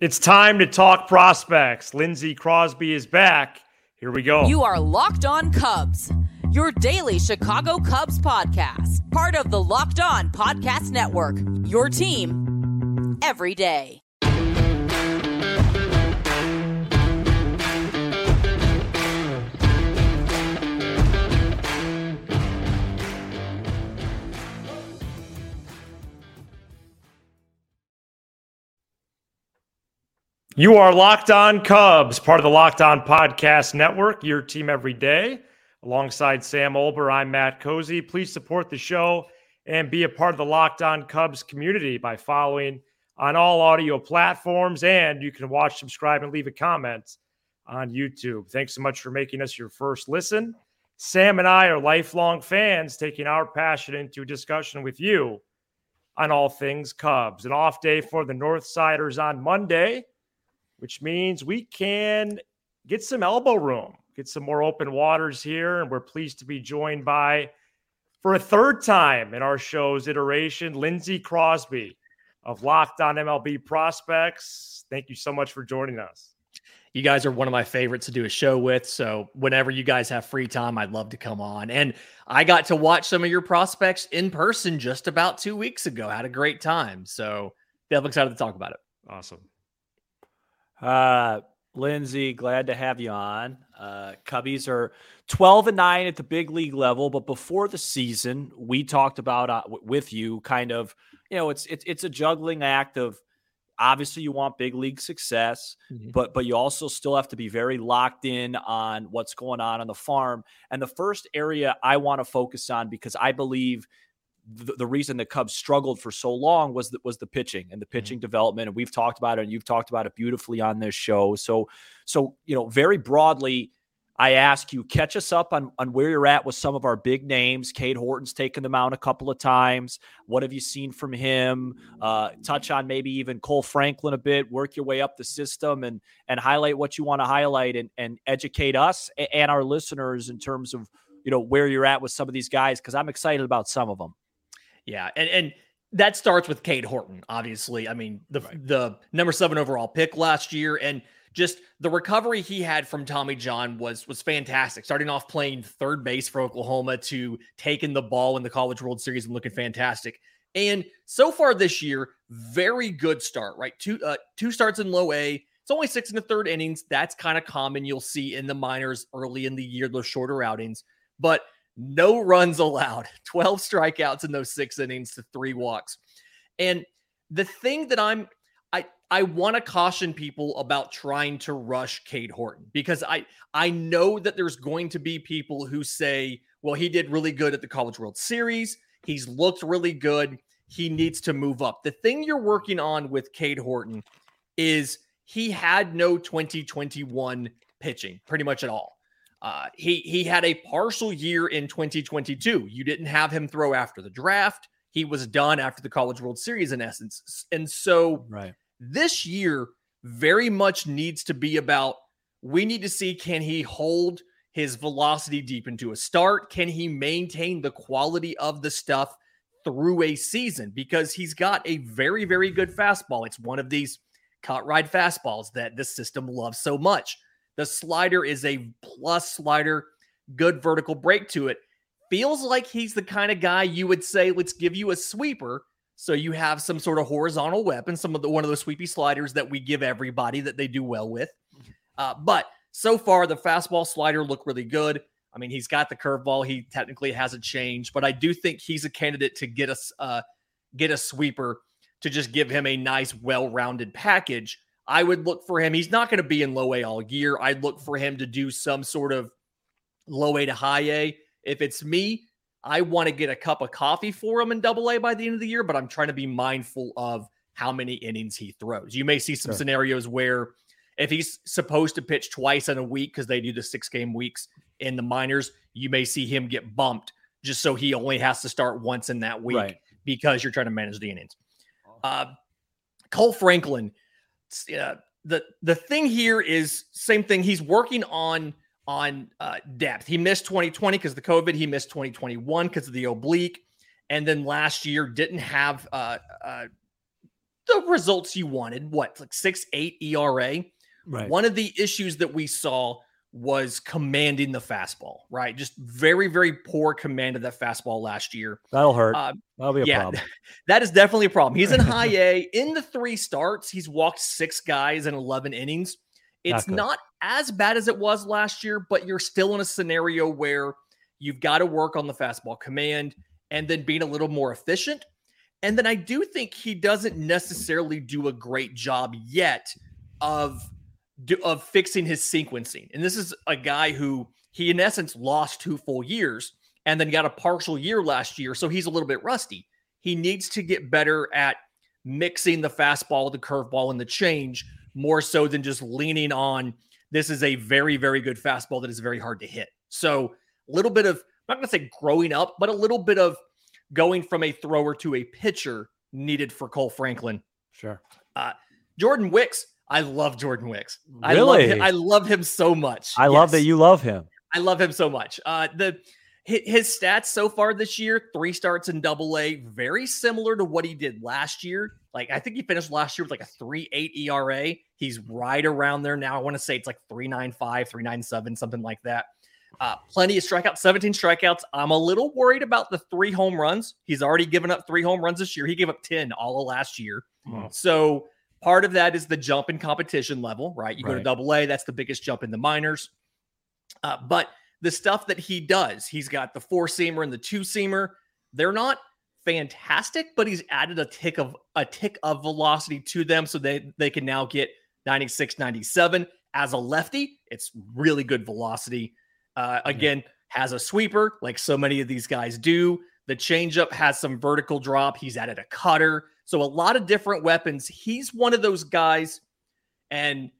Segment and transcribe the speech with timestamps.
[0.00, 1.92] It's time to talk prospects.
[1.92, 3.62] Lindsay Crosby is back.
[3.96, 4.46] Here we go.
[4.46, 6.12] You are Locked On Cubs,
[6.52, 11.38] your daily Chicago Cubs podcast, part of the Locked On Podcast Network.
[11.64, 14.02] Your team every day.
[30.58, 34.92] You are Locked On Cubs, part of the Locked On Podcast Network, your team every
[34.92, 35.42] day.
[35.84, 38.00] Alongside Sam Olbur, I'm Matt Cozzi.
[38.00, 39.26] Please support the show
[39.66, 42.80] and be a part of the Locked On Cubs community by following
[43.18, 44.82] on all audio platforms.
[44.82, 47.18] And you can watch, subscribe, and leave a comment
[47.68, 48.50] on YouTube.
[48.50, 50.56] Thanks so much for making us your first listen.
[50.96, 55.38] Sam and I are lifelong fans, taking our passion into discussion with you
[56.16, 57.46] on all things Cubs.
[57.46, 60.02] An off day for the Northsiders on Monday
[60.78, 62.38] which means we can
[62.86, 65.80] get some elbow room, get some more open waters here.
[65.80, 67.50] And we're pleased to be joined by,
[68.22, 71.96] for a third time in our show's iteration, Lindsay Crosby
[72.44, 74.84] of Locked On MLB Prospects.
[74.90, 76.34] Thank you so much for joining us.
[76.94, 78.88] You guys are one of my favorites to do a show with.
[78.88, 81.70] So, whenever you guys have free time, I'd love to come on.
[81.70, 81.92] And
[82.26, 86.08] I got to watch some of your prospects in person just about two weeks ago.
[86.08, 87.04] Had a great time.
[87.04, 87.52] So,
[87.90, 88.78] definitely excited to talk about it.
[89.08, 89.40] Awesome.
[90.80, 91.40] Uh,
[91.74, 93.58] Lindsay, glad to have you on.
[93.78, 94.92] Uh, Cubbies are
[95.28, 99.50] 12 and 9 at the big league level, but before the season, we talked about
[99.50, 100.94] uh, w- with you kind of,
[101.30, 103.20] you know, it's it's it's a juggling act of
[103.78, 106.10] obviously you want big league success, mm-hmm.
[106.10, 109.80] but but you also still have to be very locked in on what's going on
[109.80, 110.42] on the farm.
[110.70, 113.86] And the first area I want to focus on because I believe
[114.54, 117.80] the, the, reason the Cubs struggled for so long was that was the pitching and
[117.80, 117.92] the mm-hmm.
[117.92, 118.22] pitching mm-hmm.
[118.22, 118.68] development.
[118.68, 121.34] And we've talked about it, and you've talked about it beautifully on this show.
[121.34, 121.68] So,
[122.04, 123.72] so you know, very broadly,
[124.20, 126.96] I ask you, catch us up on on where you're at with some of our
[126.96, 127.70] big names.
[127.70, 130.00] Cade Horton's taken them out a couple of times.
[130.26, 131.74] What have you seen from him?
[132.00, 134.50] Uh, touch on maybe even Kohl Franklin a bit.
[134.50, 137.90] Work your way up the system and and highlight what you want to highlight and
[137.96, 140.88] and educate us and our listeners in terms of
[141.24, 143.88] you know where you're at with some of these guys because I'm excited about some
[143.88, 144.14] of them.
[144.88, 145.54] Yeah, and and
[145.92, 147.88] that starts with Cade Horton, obviously.
[147.88, 148.66] I mean, the right.
[148.66, 151.02] the number seven overall pick last year, and
[151.34, 154.86] just the recovery he had from Tommy John was was fantastic.
[154.86, 158.98] Starting off playing third base for Oklahoma to taking the ball in the College World
[158.98, 160.20] Series and looking fantastic.
[160.54, 163.58] And so far this year, very good start.
[163.58, 165.34] Right, two uh, two starts in low A.
[165.34, 166.84] It's only six and a third innings.
[166.88, 167.84] That's kind of common.
[167.84, 170.84] You'll see in the minors early in the year, those shorter outings.
[171.20, 171.42] But
[171.78, 175.98] no runs allowed, 12 strikeouts in those six innings to three walks.
[176.58, 176.84] And
[177.30, 178.28] the thing that I'm
[178.72, 183.24] I I want to caution people about trying to rush Cade Horton because I
[183.54, 187.54] I know that there's going to be people who say, well, he did really good
[187.54, 188.76] at the College World Series.
[189.06, 190.38] He's looked really good.
[190.66, 191.82] He needs to move up.
[191.82, 194.02] The thing you're working on with Cade Horton
[194.56, 197.48] is he had no 2021
[197.80, 198.97] pitching pretty much at all.
[199.40, 202.66] Uh, he he had a partial year in 2022.
[202.68, 204.68] You didn't have him throw after the draft.
[204.90, 207.46] He was done after the College World Series in essence.
[207.52, 208.54] And so right.
[208.80, 209.68] this year
[210.02, 211.96] very much needs to be about
[212.42, 214.20] we need to see can he hold
[214.52, 216.50] his velocity deep into a start?
[216.50, 219.14] Can he maintain the quality of the stuff
[219.64, 220.72] through a season?
[220.74, 223.26] Because he's got a very, very good fastball.
[223.26, 224.00] It's one of these
[224.42, 227.18] cut ride fastballs that the system loves so much.
[227.58, 229.88] The slider is a plus slider,
[230.36, 231.58] good vertical break to it.
[232.08, 235.64] Feels like he's the kind of guy you would say, let's give you a sweeper.
[235.96, 238.86] So you have some sort of horizontal weapon, some of the one of those sweepy
[238.86, 241.30] sliders that we give everybody that they do well with.
[241.98, 245.02] Uh, but so far, the fastball slider look really good.
[245.34, 246.46] I mean, he's got the curveball.
[246.46, 250.22] He technically hasn't changed, but I do think he's a candidate to get us uh,
[250.76, 251.60] get a sweeper
[252.02, 254.60] to just give him a nice, well-rounded package.
[254.88, 255.74] I would look for him.
[255.74, 257.38] He's not going to be in low A all year.
[257.38, 259.30] I'd look for him to do some sort of
[260.08, 261.18] low A to high A.
[261.44, 262.24] If it's me,
[262.64, 265.26] I want to get a cup of coffee for him in double A by the
[265.26, 268.52] end of the year, but I'm trying to be mindful of how many innings he
[268.52, 268.94] throws.
[268.94, 269.58] You may see some sure.
[269.58, 270.50] scenarios where
[270.96, 274.14] if he's supposed to pitch twice in a week because they do the six game
[274.14, 274.48] weeks
[274.80, 277.12] in the minors, you may see him get bumped
[277.44, 279.76] just so he only has to start once in that week right.
[280.04, 281.36] because you're trying to manage the innings.
[282.02, 282.26] Uh,
[283.10, 283.92] Kohl Franklin
[284.76, 287.42] uh, the the thing here is same thing.
[287.42, 288.54] He's working on
[288.86, 290.06] on uh, depth.
[290.06, 291.54] He missed 2020 because of the COVID.
[291.54, 293.60] He missed 2021 because of the oblique,
[294.10, 296.64] and then last year didn't have uh, uh,
[297.66, 298.90] the results you wanted.
[298.90, 300.64] What, like six, eight ERA?
[301.06, 301.28] Right.
[301.28, 303.00] One of the issues that we saw
[303.32, 305.54] was commanding the fastball, right?
[305.56, 308.60] Just very, very poor command of that fastball last year.
[308.72, 309.14] That'll hurt.
[309.14, 310.22] Uh, That'll be a yeah, problem.
[310.68, 311.58] that is definitely a problem.
[311.58, 312.48] He's in high A.
[312.52, 315.98] In the three starts, he's walked six guys in 11 innings.
[316.44, 316.76] It's good.
[316.76, 320.72] not as bad as it was last year, but you're still in a scenario where
[321.18, 323.14] you've got to work on the fastball command
[323.50, 325.04] and then being a little more efficient.
[325.62, 329.66] And then I do think he doesn't necessarily do a great job yet
[330.20, 330.62] of
[331.42, 332.88] of fixing his sequencing.
[332.94, 336.52] And this is a guy who he in essence lost two full years
[336.86, 339.66] and then got a partial year last year, so he's a little bit rusty.
[340.00, 341.56] He needs to get better at
[342.04, 346.72] mixing the fastball, the curveball, and the change more so than just leaning on
[347.10, 349.68] this is a very, very good fastball that is very hard to hit.
[349.88, 350.34] So
[350.68, 351.16] a little bit of,
[351.48, 353.36] I'm not going to say growing up, but a little bit of
[353.92, 357.42] going from a thrower to a pitcher needed for Kohl Franklin.
[357.72, 358.02] Sure.
[358.36, 358.52] Uh,
[358.98, 360.98] Jordan Wicks, I love Jordan Wicks.
[361.22, 361.68] I love Really?
[361.68, 363.14] him, I love him so much.
[363.16, 364.24] I love that you love him.
[364.54, 365.40] I love him so much.
[365.46, 365.98] Uh, the
[366.44, 370.84] his stats so far this year: three starts in Double A, very similar to what
[370.86, 371.92] he did last year.
[372.14, 374.74] Like I think he finished last year with like a three eight ERA.
[374.96, 376.36] He's right around there now.
[376.36, 379.26] I want to say it's like 395, 397, something like that.
[379.80, 381.60] Uh, plenty of strikeouts, 17 strikeouts.
[381.74, 383.94] I'm a little worried about the three home runs.
[384.06, 385.66] He's already given up three home runs this year.
[385.66, 387.22] He gave up 10 all of last year.
[387.46, 387.68] Oh.
[387.70, 388.26] So
[388.60, 390.96] part of that is the jump in competition level, right?
[390.96, 393.10] You go to double A, that's the biggest jump in the minors.
[394.02, 394.50] Uh, but
[394.80, 398.10] the stuff that he does, he's got the four seamer and the two seamer.
[398.52, 398.98] They're not
[399.44, 403.92] fantastic, but he's added a tick of a tick of velocity to them so they
[403.98, 404.70] they can now get
[405.06, 406.26] 96, 97.
[406.54, 409.14] As a lefty, it's really good velocity.
[409.56, 412.98] Uh, again, has a sweeper like so many of these guys do.
[413.26, 415.18] The changeup has some vertical drop.
[415.18, 416.26] He's added a cutter.
[416.48, 417.86] So a lot of different weapons.
[417.86, 419.42] He's one of those guys,
[420.10, 420.50] and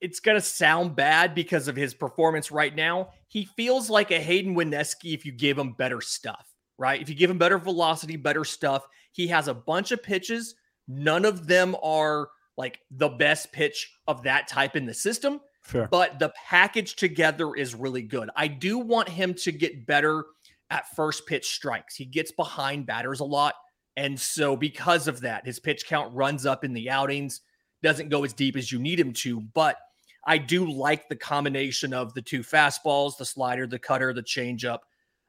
[0.00, 3.10] it's going to sound bad because of his performance right now.
[3.28, 6.44] He feels like a Hayden Wesneski if you give him better stuff,
[6.76, 7.00] right?
[7.00, 8.84] If you give him better velocity, better stuff.
[9.12, 10.56] He has a bunch of pitches.
[10.88, 15.86] None of them are like the best pitch of that type in the system Sure.
[15.88, 18.28] but the package together is really good.
[18.34, 20.24] I do want him to get better
[20.70, 21.94] at first pitch strikes.
[21.94, 23.54] He gets behind batters a lot.
[23.98, 27.40] And so, because of that, his pitch count runs up in the outings,
[27.82, 29.40] doesn't go as deep as you need him to.
[29.40, 29.76] But
[30.24, 34.78] I do like the combination of the two fastballs, the slider, the cutter, the changeup.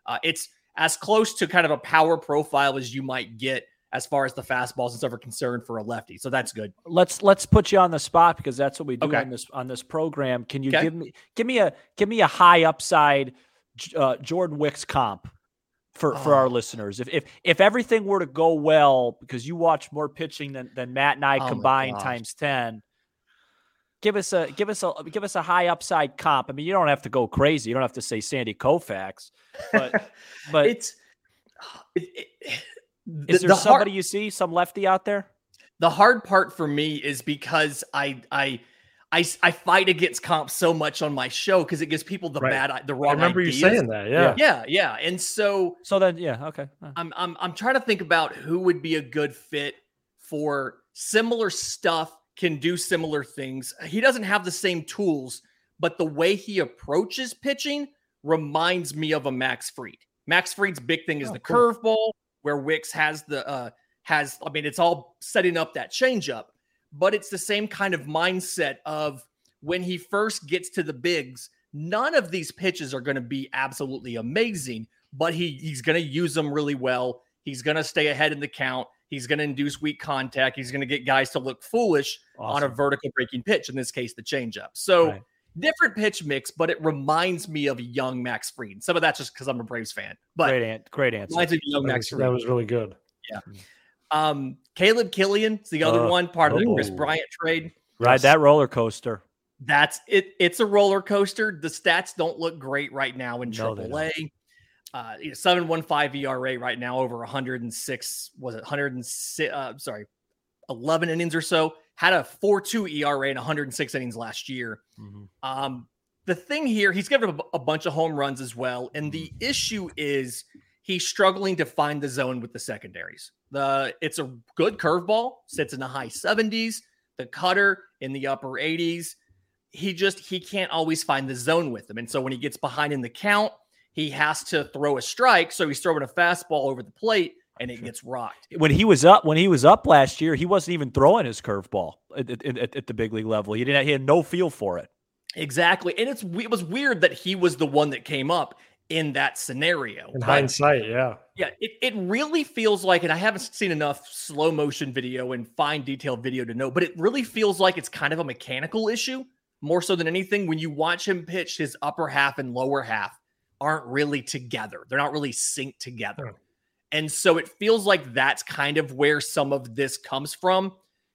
[0.06, 4.06] Uh, it's as close to kind of a power profile as you might get as
[4.06, 6.18] far as the fastballs is ever concerned for a lefty.
[6.20, 6.72] So that's good.
[6.86, 9.18] let's let's put you on the spot because that's what we do Okay.
[9.18, 10.46] on this on this program.
[10.46, 10.84] Can you Okay.
[10.84, 13.34] give me give me a give me a high upside
[13.96, 15.28] uh, Jordan Wicks comp
[16.00, 16.34] for for uh-huh.
[16.34, 16.50] our Oh.
[16.50, 17.00] listeners?
[17.00, 20.94] If if if everything were to go well, because you watch more pitching than than
[20.94, 22.82] Matt and I Oh combined times ten.
[24.02, 26.50] Give us a give us a give us a high upside comp.
[26.50, 27.70] I mean, you don't have to go crazy.
[27.70, 29.32] You don't have to say Sandy Koufax,
[29.74, 30.10] but
[30.52, 30.96] but it's
[31.96, 32.64] it, it,
[33.28, 35.28] is the- there the hard- somebody you see, some lefty out there?
[35.82, 38.60] the hard part for me is because I I
[39.12, 42.42] I, I fight against comp so much on my show because it gives people the
[42.42, 42.52] Right.
[42.52, 43.12] bad the wrong.
[43.12, 43.60] I remember ideas.
[43.60, 44.08] you saying that.
[44.10, 44.36] Yeah.
[44.38, 46.68] Yeah, yeah, and so So then, yeah, okay.
[46.82, 49.76] Uh, I'm I'm I'm trying to think about who would be a good fit
[50.20, 53.74] for similar stuff, can do similar things.
[53.86, 55.42] He doesn't have the same tools,
[55.80, 57.88] but the way he approaches pitching
[58.24, 59.98] reminds me of a Max Fried.
[60.28, 61.74] Max Fried's big thing is Oh, the cool.
[61.74, 62.12] curveball,
[62.44, 63.70] where Wicks has the uh
[64.04, 66.46] has I mean it's all setting up that changeup,
[66.94, 69.26] but it's the same kind of mindset of
[69.62, 73.50] when he first gets to the bigs, none of these pitches are going to be
[73.54, 77.22] absolutely amazing, but he he's going to use them really well.
[77.44, 78.88] He's going to stay ahead in the count.
[79.08, 80.56] He's going to induce weak contact.
[80.56, 83.92] He's going to get guys to look foolish on a vertical breaking pitch, in this
[83.92, 84.68] case, the changeup.
[84.74, 85.22] So Right.
[85.58, 88.84] different pitch mix, but it reminds me of young Max Fried.
[88.84, 91.34] Some of that's just because I'm a Braves fan, but great, an- great answer.
[91.34, 92.96] reminds me of young That Max was, that was really good.
[93.34, 93.58] Mm.
[94.12, 96.96] Um, Caleb Killian is the other Uh, one, part of the Kris oh.
[96.96, 97.72] Bryant trade.
[98.00, 99.24] Ride that roller coaster.
[99.60, 100.36] That's it.
[100.40, 101.60] It's a roller coaster.
[101.62, 104.32] The stats don't look great right now in No, they Triple A.
[104.94, 108.32] Uh, you know, seven one five ERA right now, over 106.
[108.40, 109.54] Was it 106?
[109.54, 110.06] Uh, sorry,
[110.70, 111.76] 11 innings or so.
[111.96, 114.80] Had a 4 2 ERA in 106 innings last year.
[114.98, 115.28] Mhm.
[115.44, 115.88] Um,
[116.26, 118.90] the thing here, he's given up a bunch of home runs as well.
[118.96, 120.46] And the issue is
[120.82, 123.32] he's struggling to find the zone with the secondaries.
[123.52, 126.78] The it's a good curveball, sits in the high 70s,
[127.18, 129.16] the cutter in the upper 80s.
[129.72, 131.98] He just he can't always find the zone with him.
[131.98, 133.52] And so when he gets behind in the count,
[133.94, 135.52] he has to throw a strike.
[135.52, 138.48] So he's throwing a fastball over the plate and it gets rocked.
[138.58, 141.42] When he was up, when he was up last year, he wasn't even throwing his
[141.42, 143.54] curveball at, at, at, at the big league level.
[143.54, 143.86] He didn't.
[143.86, 144.90] He had no feel for it.
[145.36, 148.58] Exactly, and it's it was weird that he was the one that came up
[148.90, 150.12] in that scenario.
[150.14, 151.16] In But- hindsight, yeah.
[151.36, 155.48] Yeah, it, it really feels like, and I haven't seen enough slow motion video and
[155.48, 158.90] fine detailed video to know, but it really feels like it's kind of a mechanical
[158.90, 159.24] issue
[159.62, 160.48] more so than anything.
[160.48, 163.18] When you watch him pitch, his upper half and lower half
[163.62, 166.28] aren't really together, they're not really synced together.
[166.28, 166.36] Hmm.
[166.92, 170.74] And so it feels like that's kind of where some of this comes from.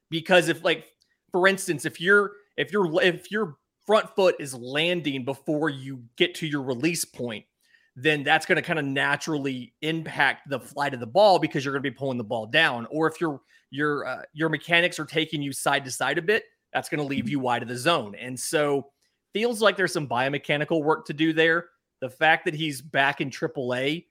[0.08, 0.86] Because if, like,
[1.32, 6.34] for instance, if you're if you're if your front foot is landing before you get
[6.36, 7.44] to your release point,
[7.96, 11.72] then that's going to kind of naturally impact the flight of the ball because you're
[11.72, 12.86] going to be pulling the ball down.
[12.90, 16.44] Or if your your uh, your mechanics are taking you side to side a bit,
[16.72, 18.14] that's going to leave you wide of the zone.
[18.16, 18.88] And so
[19.32, 21.66] feels like there's some biomechanical work to do there.
[22.00, 24.06] The fact that he's back in AAA,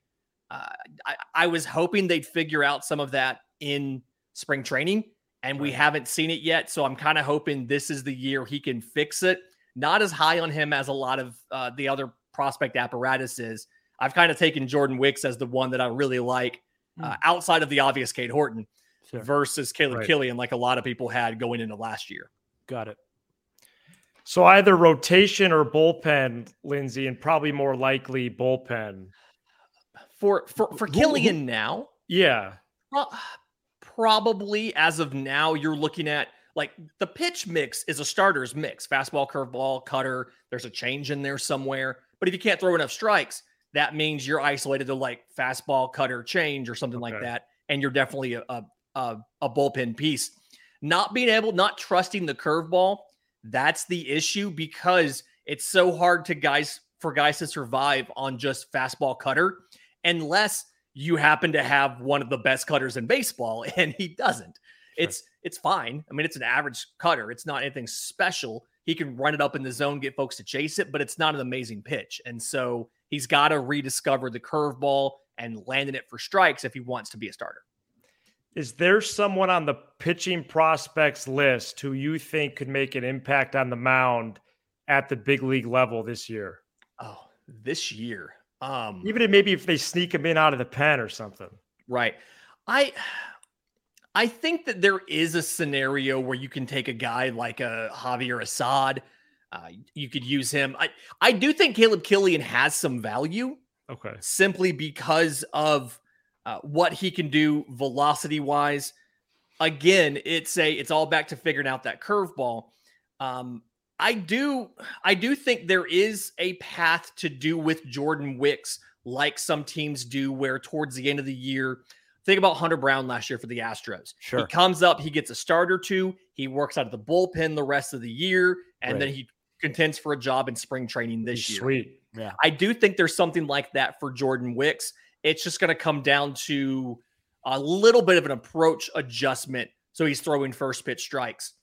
[0.50, 0.68] uh,
[1.06, 4.02] I, I was hoping they'd figure out some of that in
[4.34, 5.04] spring training,
[5.44, 6.70] and we haven't seen it yet.
[6.70, 9.42] So I'm kind of hoping this is the year he can fix it.
[9.76, 13.68] Not as high on him as a lot of uh, the other prospect apparatus is.
[14.00, 16.62] I've kind of taken Jordan Wicks as the one that I really like
[17.02, 18.68] uh, outside of the obvious Cade Horton
[19.10, 19.22] Sure.
[19.22, 20.08] versus Caleb Right.
[20.08, 22.30] Killian, like a lot of people had going into last year.
[22.68, 22.98] Got it.
[24.24, 29.08] So either rotation or bullpen, Lindsay, and probably more likely bullpen.
[30.20, 32.54] For for for Killian now, Yeah.
[32.90, 33.08] pro-
[33.82, 38.88] probably as of now, you're looking at like the pitch mix is a starter's mix:
[38.88, 40.32] fastball, curveball, cutter.
[40.50, 42.00] There's a change in there somewhere.
[42.20, 43.44] But if you can't throw enough strikes,
[43.74, 47.92] that means you're isolated to like fastball, cutter, change, or something like that, and you're
[47.92, 48.64] definitely a, a
[48.96, 50.32] a a bullpen piece.
[50.82, 52.98] Not being able, not trusting the curveball,
[53.46, 58.72] that's the issue because it's so hard to guys for guys to survive on just
[58.72, 59.60] fastball cutter
[60.06, 64.60] unless you happen to have one of the best cutters in baseball and he doesn't.
[64.98, 66.04] It's it's fine.
[66.10, 67.32] I mean, it's an average cutter.
[67.32, 68.64] It's not anything special.
[68.86, 71.18] He can run it up in the zone, get folks to chase it, but it's
[71.18, 72.22] not an amazing pitch.
[72.26, 76.80] And so he's got to rediscover the curveball and landing it for strikes if he
[76.80, 77.62] wants to be a starter.
[78.56, 83.56] Is there someone on the pitching prospects list who you think could make an impact
[83.56, 84.40] on the mound
[84.88, 86.62] at the big league level this year?
[87.00, 88.34] Oh, this year.
[88.62, 91.50] Um Even if maybe if they sneak him in out of the pen or something.
[91.88, 92.16] Right.
[92.66, 92.94] I
[94.16, 97.92] I think that there is a scenario where you can take a guy like a
[97.94, 99.04] Javier Assad.
[99.54, 100.76] Uh, you could use him.
[100.80, 100.90] I,
[101.22, 103.58] I do think Caleb Killian has some value
[103.90, 104.16] Okay.
[104.20, 106.00] simply because of
[106.48, 108.94] uh, what he can do velocity wise.
[109.60, 112.70] Again, it's a it's all back to figuring out that curveball.
[113.20, 113.62] Um,
[114.00, 114.72] I do
[115.04, 120.04] I do think there is a path to do with Jordan Wicks like some teams
[120.04, 121.82] do, where towards the end of the year,
[122.26, 124.14] think about Hunter Brown last year for the Astros.
[124.20, 124.40] Sure.
[124.40, 127.56] He comes up, he gets a start or two, he works out of the bullpen
[127.56, 129.28] the rest of the year, and then he
[129.64, 131.60] contends for a job in spring training this year.
[131.60, 132.00] Sweet.
[132.16, 132.34] Yeah.
[132.44, 134.94] I do think there's something like that for Jordan Wicks.
[135.24, 137.00] It's just going to come down to
[137.46, 139.70] a little bit of an approach adjustment.
[139.94, 141.54] So he's throwing first pitch strikes.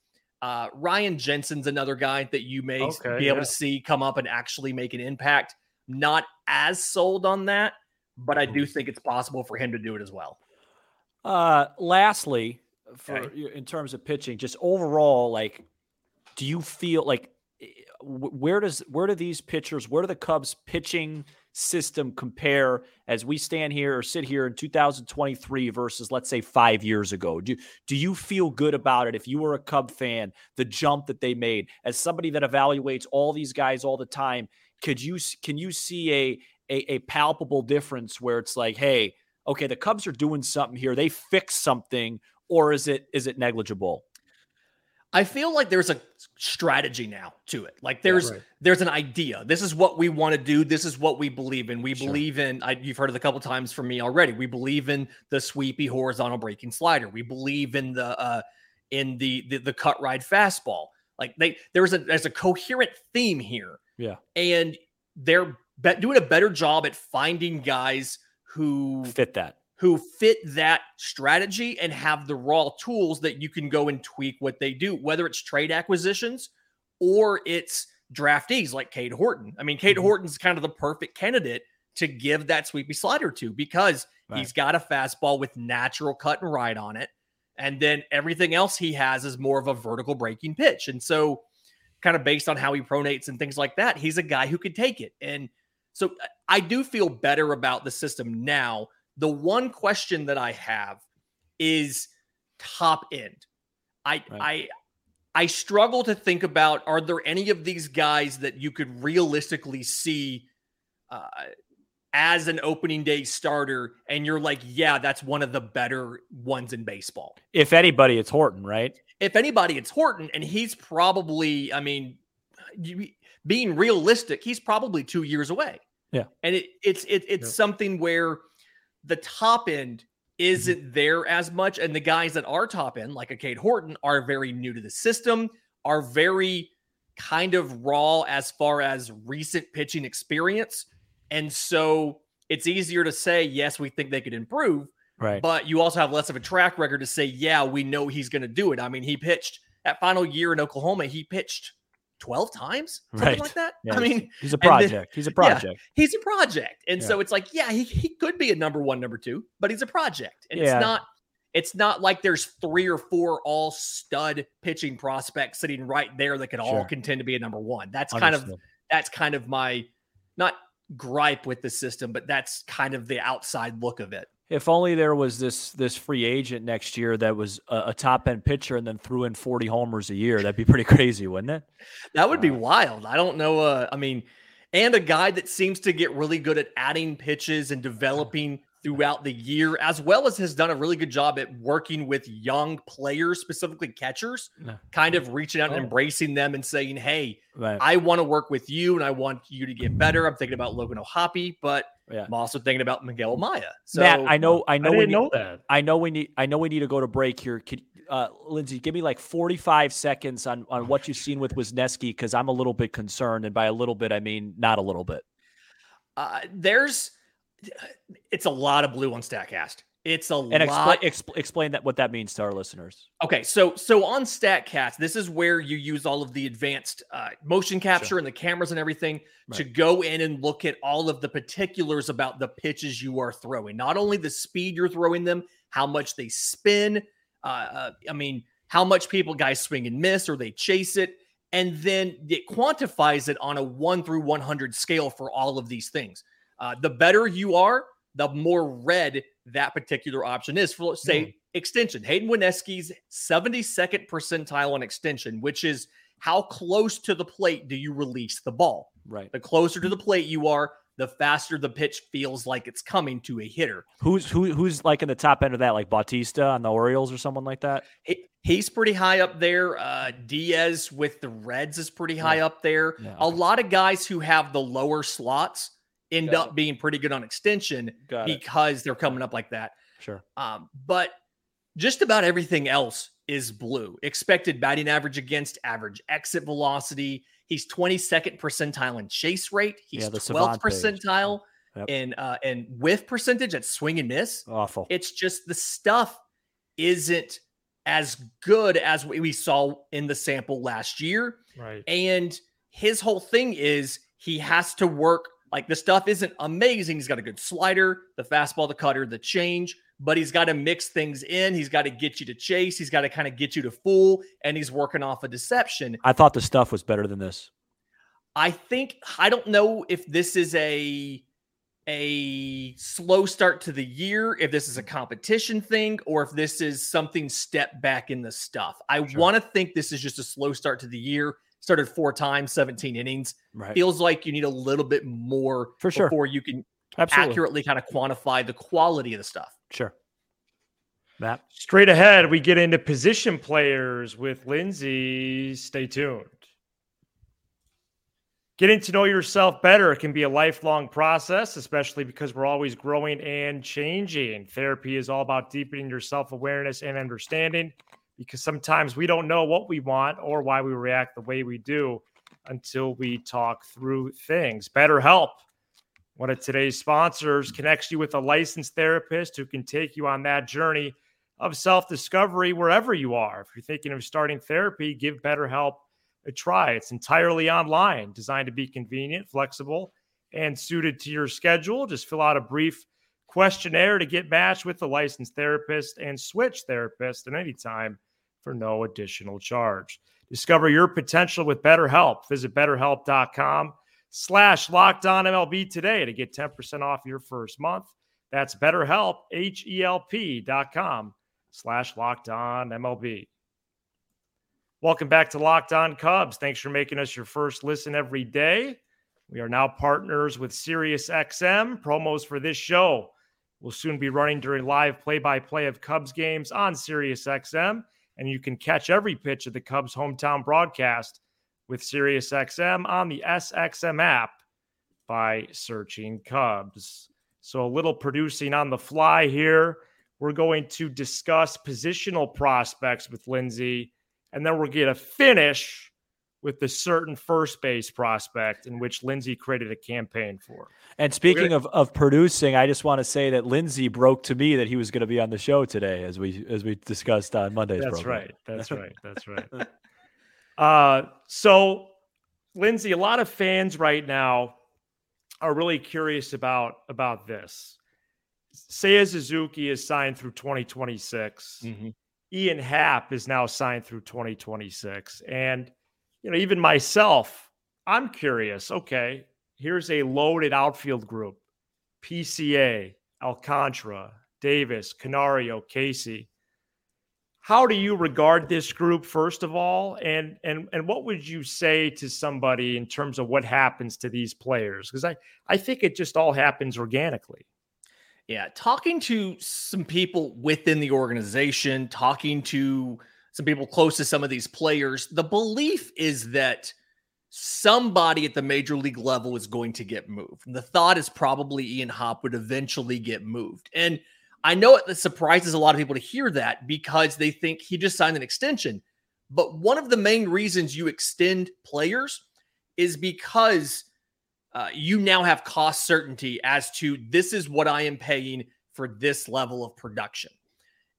[0.42, 3.44] Uh, Ryan Jensen's another guy that you may Okay, be able yeah.
[3.44, 5.54] to see come up and actually make an impact.
[5.86, 7.74] Not as sold on that,
[8.16, 10.38] but I do think it's possible for him to do it as well.
[11.24, 12.62] Uh, lastly,
[12.96, 13.52] for Okay.
[13.54, 15.62] in terms of pitching, just overall, like,
[16.36, 17.30] do you feel like
[17.60, 17.64] wh-
[18.02, 23.36] where does where do these pitchers, where do the Cubs pitching system compare as we
[23.36, 27.40] stand here or sit here in 2023 versus let's say five years ago?
[27.40, 31.06] Do do you feel good about it if you were a Cub fan, the jump
[31.06, 34.48] that they made as somebody that evaluates all these guys all the time?
[34.82, 36.38] Could you can you see a
[36.70, 39.14] a, a palpable difference where it's like, hey,
[39.46, 40.94] okay, the Cubs are doing something here.
[40.94, 44.04] They fixed something, or is it is it negligible?
[45.12, 46.00] I feel like there's a
[46.38, 47.76] strategy now to it.
[47.82, 48.40] Like there's right.
[48.60, 49.42] there's an idea.
[49.44, 50.64] This is what we want to do.
[50.64, 51.82] This is what we believe in.
[51.82, 52.06] We Sure.
[52.06, 52.62] believe in.
[52.62, 54.32] I, you've heard it a couple times from me already.
[54.32, 57.08] We believe in the sweepy horizontal breaking slider.
[57.08, 58.42] We believe in the uh
[58.92, 60.86] in the the, the cut ride fastball.
[61.18, 63.78] Like they there's a there's a coherent theme here.
[63.98, 64.16] Yeah.
[64.36, 64.78] and
[65.16, 68.18] they're be- doing a better job at finding guys
[68.54, 69.56] who Fit that.
[69.80, 74.36] Who fit that strategy and have the raw tools that you can go and tweak
[74.40, 76.50] what they do, whether it's trade acquisitions
[77.00, 79.54] or it's draftees like Cade Horton.
[79.58, 80.02] I mean, Cade Mhm.
[80.02, 81.62] Horton's kind of the perfect candidate
[81.96, 86.52] to give that sweepy slider to because he's got a fastball with natural cut and
[86.52, 87.08] ride on it.
[87.56, 90.88] And then everything else he has is more of a vertical breaking pitch.
[90.88, 91.42] And so,
[92.02, 94.58] kind of based on how he pronates and things like that, he's a guy who
[94.58, 95.14] could take it.
[95.22, 95.48] And
[95.94, 96.12] so,
[96.48, 98.88] I do feel better about the system now
[99.20, 100.98] The one question that I have
[101.58, 102.08] is
[102.58, 103.46] top end.
[104.04, 104.40] I right.
[104.40, 104.68] I
[105.34, 109.82] I struggle to think about are there any of these guys that you could realistically
[109.82, 110.46] see
[111.10, 111.28] uh,
[112.12, 116.72] as an opening day starter and you're like, yeah, that's one of the better ones
[116.72, 117.36] in baseball.
[117.52, 118.98] If anybody, it's Horton, right?
[119.20, 122.16] If anybody, it's Horton, and he's probably, I mean,
[123.46, 125.78] being realistic, he's probably two years away.
[126.10, 127.52] Yeah, and it, it's it, it's yeah.
[127.52, 128.38] something where
[129.04, 130.04] the top end
[130.38, 130.92] isn't mm-hmm.
[130.92, 134.22] there as much, and the guys that are top end, like a Cade Horton, are
[134.26, 135.48] very new to the system,
[135.84, 136.70] are very
[137.16, 140.86] kind of raw as far as recent pitching experience.
[141.30, 144.88] And so it's easier to say, yes, we think they could improve.
[145.18, 145.42] Right.
[145.42, 148.30] But you also have less of a track record to say, yeah, we know he's
[148.30, 148.80] going to do it.
[148.80, 151.72] I mean, he pitched that final year in Oklahoma, he pitched
[152.20, 153.40] 12 times, something right.
[153.40, 153.74] like that.
[153.84, 154.90] Yeah, I mean, he's a project.
[154.92, 155.64] Then, he's a project.
[155.64, 156.84] Yeah, he's a project.
[156.86, 157.06] And yeah.
[157.06, 159.82] so it's like, yeah, he, he could be a number one, number two, but he's
[159.82, 160.46] a project.
[160.50, 161.02] And it's not,
[161.52, 166.46] it's not like there's three or four all stud pitching prospects sitting right there that
[166.48, 166.68] could sure.
[166.68, 167.90] all contend to be a number one.
[167.90, 168.40] That's Understood.
[168.40, 168.60] kind of,
[168.90, 169.84] that's kind of my,
[170.36, 170.54] not
[170.96, 174.28] gripe with the system, but that's kind of the outside look of it.
[174.50, 178.28] If only there was this this free agent next year that was a, a top
[178.28, 180.38] end pitcher and then threw in 40 homers a year.
[180.38, 181.62] That'd be pretty crazy, wouldn't it?
[182.14, 183.06] That would uh, be wild.
[183.06, 183.60] I don't know.
[183.60, 184.24] Uh, I mean,
[184.72, 189.24] and a guy that seems to get really good at adding pitches and developing throughout
[189.24, 192.78] the year, as well as has done a really good job at working with young
[192.86, 194.50] players, specifically catchers,
[194.92, 195.84] kind of reaching out and oh.
[195.84, 197.78] embracing them and saying, Hey, right.
[197.80, 200.26] I want to work with you and I want you to get better.
[200.26, 202.24] I'm thinking about Logan O'Hoppe, but yeah.
[202.24, 203.70] I'm also thinking about Miguel Amaya.
[203.84, 205.60] So Matt, I know, I know, I we need, know that.
[205.68, 207.60] I know we need, I know we need to go to break here.
[207.60, 212.10] Could, uh, Lindsay, give me like 45 seconds on, on what you've seen with Wesneski
[212.10, 213.44] because I'm a little bit concerned.
[213.44, 215.22] And by a little bit, I mean not a little bit.
[216.16, 217.12] Uh, there's,
[218.30, 219.82] it's a lot of blue on Statcast.
[220.02, 221.02] It's a and lot.
[221.02, 223.08] Expl- explain that what that means to our listeners.
[223.22, 227.28] Okay, so so on Statcast, this is where you use all of the advanced uh,
[227.44, 228.18] motion capture sure.
[228.18, 229.58] and the cameras and everything right.
[229.58, 233.30] to go in and look at all of the particulars about the pitches you are
[233.30, 233.76] throwing.
[233.76, 237.02] Not only the speed you're throwing them, how much they spin.
[237.44, 241.16] Uh, uh, I mean, how much people guys swing and miss or they chase it,
[241.52, 245.68] and then it quantifies it on a one through one hundred scale for all of
[245.68, 246.24] these things.
[246.60, 250.72] Uh, the better you are, the more red that particular option is.
[250.72, 251.34] For say mm.
[251.54, 257.76] extension, Hayden Wesneski's 72nd percentile on extension, which is how close to the plate do
[257.76, 258.92] you release the ball?
[259.08, 259.32] Right.
[259.32, 263.20] The closer to the plate you are, the faster the pitch feels like it's coming
[263.22, 263.86] to a hitter.
[264.00, 264.52] Who's who?
[264.52, 267.44] Who's like in the top end of that, like Bautista on the Orioles or someone
[267.44, 267.84] like that?
[268.02, 269.78] He, he's pretty high up there.
[269.78, 272.46] Uh, Diaz with the Reds is pretty high yeah.
[272.46, 272.96] up there.
[273.02, 273.14] Yeah.
[273.18, 275.70] A lot of guys who have the lower slots
[276.12, 276.54] end Got up it.
[276.54, 278.84] being pretty good on extension Got because it.
[278.84, 279.72] they're coming up like that.
[280.00, 280.24] Sure.
[280.36, 281.10] Um, but
[281.76, 283.96] just about everything else is blue.
[284.02, 287.24] Expected batting average against average exit velocity.
[287.46, 289.76] He's 22nd percentile in chase rate.
[289.88, 291.40] He's yeah, 12th percentile
[291.76, 291.88] yep.
[291.88, 294.44] in uh in whiff percentage at swing and miss.
[294.48, 294.86] Awful.
[294.90, 296.18] It's just the stuff
[296.76, 297.38] isn't
[297.86, 301.36] as good as we saw in the sample last year.
[301.56, 301.82] Right.
[301.86, 302.38] And
[302.70, 306.96] his whole thing is he has to work like the stuff isn't amazing.
[306.96, 310.54] He's got a good slider, the fastball, the cutter, the change, but he's got to
[310.54, 311.54] mix things in.
[311.54, 312.78] He's got to get you to chase.
[312.78, 315.96] He's got to kind of get you to fool, and he's working off a deception.
[316.04, 317.50] I thought the stuff was better than this.
[318.36, 321.24] I think I don't know if this is a
[321.88, 326.60] a slow start to the year, if this is a competition thing, or if this
[326.60, 328.78] is something step back in the stuff.
[328.88, 329.20] I sure.
[329.20, 332.52] want to think this is just a slow start to the year started four times,
[332.52, 333.34] 17 innings.
[333.54, 333.74] Right.
[333.74, 336.64] Feels like you need a little bit more for sure before you can
[336.98, 337.30] Absolutely.
[337.30, 339.56] accurately kind of quantify the quality of the stuff.
[339.70, 339.94] Sure.
[341.20, 341.44] Matt.
[341.50, 345.54] Straight ahead, we get into position players with Lindsay.
[345.54, 346.24] Stay tuned.
[348.56, 353.20] Getting to know yourself better can be a lifelong process, especially because we're always growing
[353.20, 354.46] and changing.
[354.46, 357.72] Therapy is all about deepening your self awareness and understanding
[358.20, 361.56] because sometimes we don't know what we want or why we react the way we
[361.56, 362.02] do
[362.48, 364.68] until we talk through things.
[364.68, 365.30] BetterHelp,
[366.16, 370.22] one of today's sponsors, connects you with a licensed therapist who can take you on
[370.22, 370.92] that journey
[371.38, 373.40] of self discovery wherever you are.
[373.40, 375.76] If you're thinking of starting therapy, give BetterHelp
[376.26, 376.72] a try.
[376.72, 379.94] It's entirely online, designed to be convenient, flexible,
[380.34, 381.86] and suited to your schedule.
[381.86, 382.84] Just fill out a brief
[383.28, 387.98] questionnaire to get matched with a licensed therapist and switch therapist at any time
[388.42, 390.00] for no additional charge.
[390.30, 392.28] Discover your potential with BetterHelp.
[392.28, 393.74] Visit betterhelp.com
[394.10, 397.86] slash locked on MLB today to get 10% off your first month.
[398.32, 401.14] That's BetterHelp, H-E-L-P dot com
[401.50, 403.26] slash locked on MLB.
[404.82, 406.38] Welcome back to Locked On Cubs.
[406.38, 408.78] Thanks for making us your first listen every day.
[409.28, 411.82] We are now partners with SiriusXM.
[411.82, 413.10] Promos for this show
[413.60, 417.84] will soon be running during live play-by-play of Cubs games on SiriusXM,
[418.20, 421.20] and you can catch every pitch of the Cubs hometown broadcast
[421.68, 424.30] with SiriusXM on the SXM app
[425.08, 427.08] by searching Cubs.
[427.40, 429.78] So, a little producing on the fly here.
[430.18, 433.94] We're going to discuss positional prospects with Lindsay,
[434.34, 435.89] and then we're going to finish
[436.42, 440.68] with the certain first base prospect in which Lindsay created a campaign for.
[440.98, 444.56] And speaking of, of producing, I just want to say that Lindsay broke to me
[444.56, 447.36] that he was going to be on the show today, as we as we discussed
[447.36, 448.18] on Monday's That's program.
[448.18, 448.34] right.
[448.46, 448.92] That's right.
[449.02, 449.46] That's right.
[450.56, 451.88] Uh, so,
[452.54, 454.54] Lindsay, a lot of fans right now
[455.40, 457.76] are really curious about about this.
[458.54, 461.62] Seiya Suzuki is signed through 2026.
[461.64, 461.94] Mhm.
[462.32, 465.20] Ian Happ is now signed through 2026.
[465.28, 465.70] And,
[466.22, 467.50] you know, even myself,
[467.86, 468.70] I'm curious.
[468.70, 469.24] Okay,
[469.56, 471.38] here's a loaded outfield group
[472.02, 476.28] PCA, Alcantara, Davis, Canario, Caissie.
[477.42, 479.98] How do you regard this group, first of all?
[480.02, 484.10] And and and what would you say to somebody in terms of what happens to
[484.10, 484.90] these players?
[484.90, 485.16] Because I,
[485.48, 487.46] I think it just all happens organically.
[488.28, 492.98] Yeah, talking to some people within the organization, talking to
[493.32, 496.72] some people close to some of these players, the belief is that
[497.30, 500.42] somebody at the major league level is going to get moved.
[500.46, 503.70] And the thought is probably Ian Happ would eventually get moved.
[503.74, 504.00] And
[504.42, 507.78] I know it surprises a lot of people to hear that because they think he
[507.78, 508.82] just signed an extension.
[509.30, 512.22] But one of the main reasons you extend players
[512.76, 513.84] is because
[514.52, 518.88] uh, you now have cost certainty as to this is what I am paying for
[518.88, 520.32] this level of production.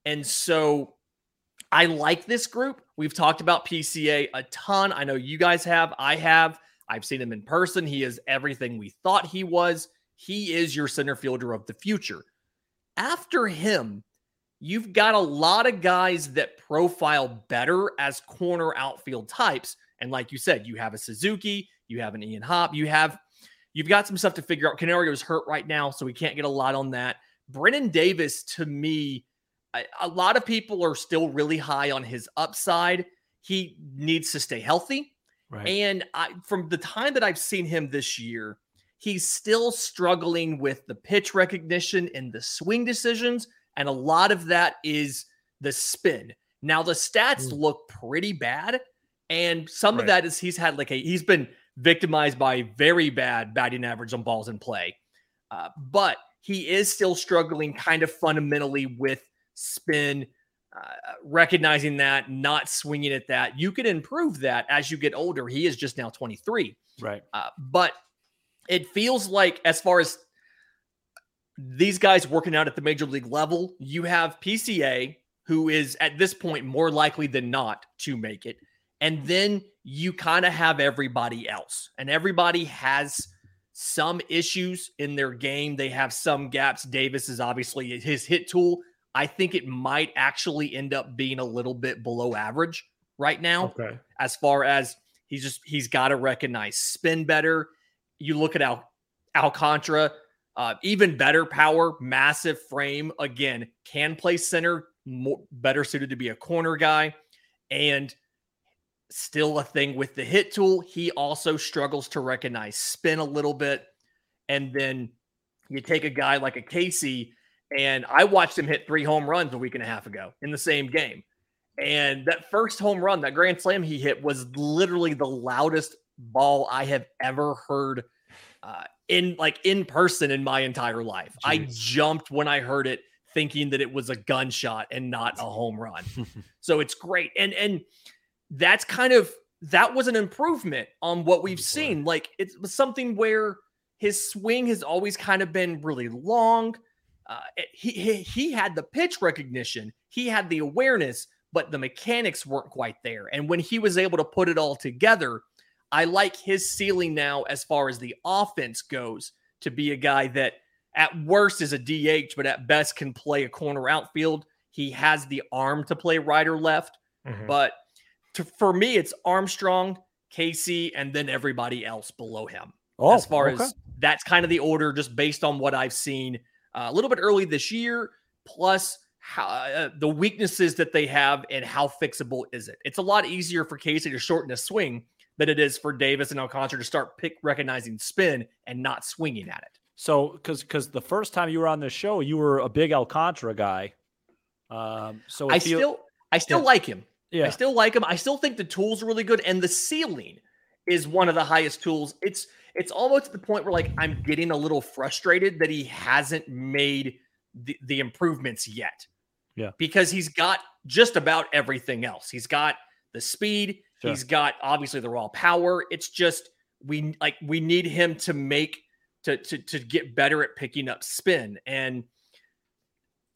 [0.06, 0.94] And so
[1.72, 2.82] I like this group.
[2.98, 4.92] We've talked about PCA a ton.
[4.92, 5.94] I know you guys have.
[5.98, 6.60] I have.
[6.90, 7.88] I've seen him in person.
[7.88, 9.88] He is everything we thought he was.
[10.16, 12.24] He is your center fielder of the future.
[12.98, 14.04] After him,
[14.60, 19.78] you've got a lot of guys that profile better as corner outfield types.
[20.02, 23.18] And like you said, you have a Suzuki, you have an Ian Happ, you have
[23.74, 24.78] You've got some stuff to figure out.
[24.78, 27.18] Canario is hurt right now, so we can't get a lot on that.
[27.50, 29.26] Brennen Davis, to me,
[29.74, 33.06] a, a lot of people are still really high on his upside.
[33.42, 35.14] He needs to stay healthy.
[35.50, 35.68] Right.
[35.68, 38.58] And I, from the time that I've seen him this year,
[39.00, 43.48] he's still struggling with the pitch recognition and the swing decisions.
[43.78, 45.26] And a lot of that is
[45.60, 46.34] the spin.
[46.62, 47.60] Now, the stats Mm.
[47.60, 48.82] look pretty bad.
[49.30, 50.02] And some Right.
[50.02, 54.14] of that is he's had like a, he's been victimized by very bad batting average
[54.14, 54.96] on balls in play.
[55.50, 59.24] Uh, but he is still struggling kind of fundamentally with
[59.62, 60.26] spin,
[60.76, 63.60] uh, recognizing that, not swinging at that.
[63.60, 65.48] You can improve that as you get older.
[65.48, 66.76] He is just now 23.
[67.00, 67.24] Right.
[67.34, 67.94] Uh, but
[68.70, 70.18] it feels like, as far as
[71.58, 76.18] these guys working out at the major league level, you have PCA, who is at
[76.18, 78.58] this point more likely than not to make it.
[79.02, 83.28] And then you kind of have everybody else, and everybody has
[83.74, 85.76] some issues in their game.
[85.76, 86.84] They have some gaps.
[86.84, 88.80] Davis is obviously his hit tool.
[89.14, 93.66] I think it might actually end up being a little bit below average right now
[93.78, 93.98] Okay.
[94.20, 94.96] as far as
[95.28, 97.70] he's just he's got to recognize spin better.
[98.20, 98.90] You look at Al
[99.36, 100.12] Alcantara,
[100.56, 103.12] uh, even better power, massive frame.
[103.20, 107.16] Again, can play center, more, better suited to be a corner guy,
[107.70, 108.14] and
[109.10, 110.82] still a thing with the hit tool.
[110.82, 113.86] He also struggles to recognize spin a little bit,
[114.50, 115.10] and then
[115.70, 117.32] you take a guy like a Caissie,
[117.78, 120.52] and I watched him hit three home runs a week and a half ago in
[120.52, 121.24] the same game.
[121.78, 126.68] And that first home run, that grand slam he hit, was literally the loudest ball
[126.70, 128.04] I have ever heard
[128.62, 131.36] uh, in like in person in my entire life.
[131.44, 133.02] I jumped when I heard it,
[133.34, 136.04] thinking that it was a gunshot and not a home run.
[136.62, 137.82] so it's great, and and
[138.52, 139.32] that's kind of
[139.64, 142.04] that was an improvement on what we've seen.
[142.04, 143.58] Like it was something where
[143.98, 146.76] his swing has always kind of been really long.
[147.28, 147.40] Uh,
[147.74, 152.70] he, he he had the pitch recognition, he had the awareness, but the mechanics weren't
[152.70, 153.30] quite there.
[153.34, 155.42] And when he was able to put it all together,
[155.92, 160.28] I like his ceiling now as far as the offense goes to be a guy
[160.28, 160.54] that
[160.96, 164.46] at worst is a DH, but at best can play a corner outfield.
[164.72, 167.46] He has the arm to play right or left, Mhm.
[167.48, 167.74] but
[168.34, 169.98] to, for me, it's Armstrong,
[170.34, 173.64] Caissie, and then everybody else below him Oh, as far okay.
[173.64, 176.40] as that's kind of the order just based on what I've seen
[176.74, 178.12] uh, a little bit early this year,
[178.46, 182.78] plus how, uh, the weaknesses that they have and how fixable is it?
[182.86, 185.04] It's a lot easier for Caissie to shorten a swing
[185.38, 189.50] than it is for Davis and Alcantara to start pick recognizing spin and not swinging
[189.50, 189.80] at it.
[189.96, 192.92] So, because because the first time you were on this show, you were a big
[192.92, 193.94] Alcantara guy.
[194.70, 196.00] Um, so I still
[196.32, 196.66] I still Yeah.
[196.66, 197.06] like him.
[197.30, 198.04] yeah, I still like him.
[198.06, 200.40] I still think the tools are really good, and the ceiling
[200.88, 202.16] is one of the highest tools.
[202.22, 205.84] It's it's almost to the point where like I'm getting a little frustrated that he
[205.86, 207.16] hasn't made
[207.54, 209.06] the, the improvements yet.
[209.56, 209.72] Yeah.
[209.78, 212.30] Because he's got just about everything else.
[212.30, 212.76] He's got
[213.14, 214.10] the speed, Sure.
[214.10, 215.84] he's got obviously the raw power.
[215.92, 216.50] It's just
[216.84, 218.82] we like we need him to make
[219.24, 221.60] to to to get better at picking up spin.
[221.68, 222.06] And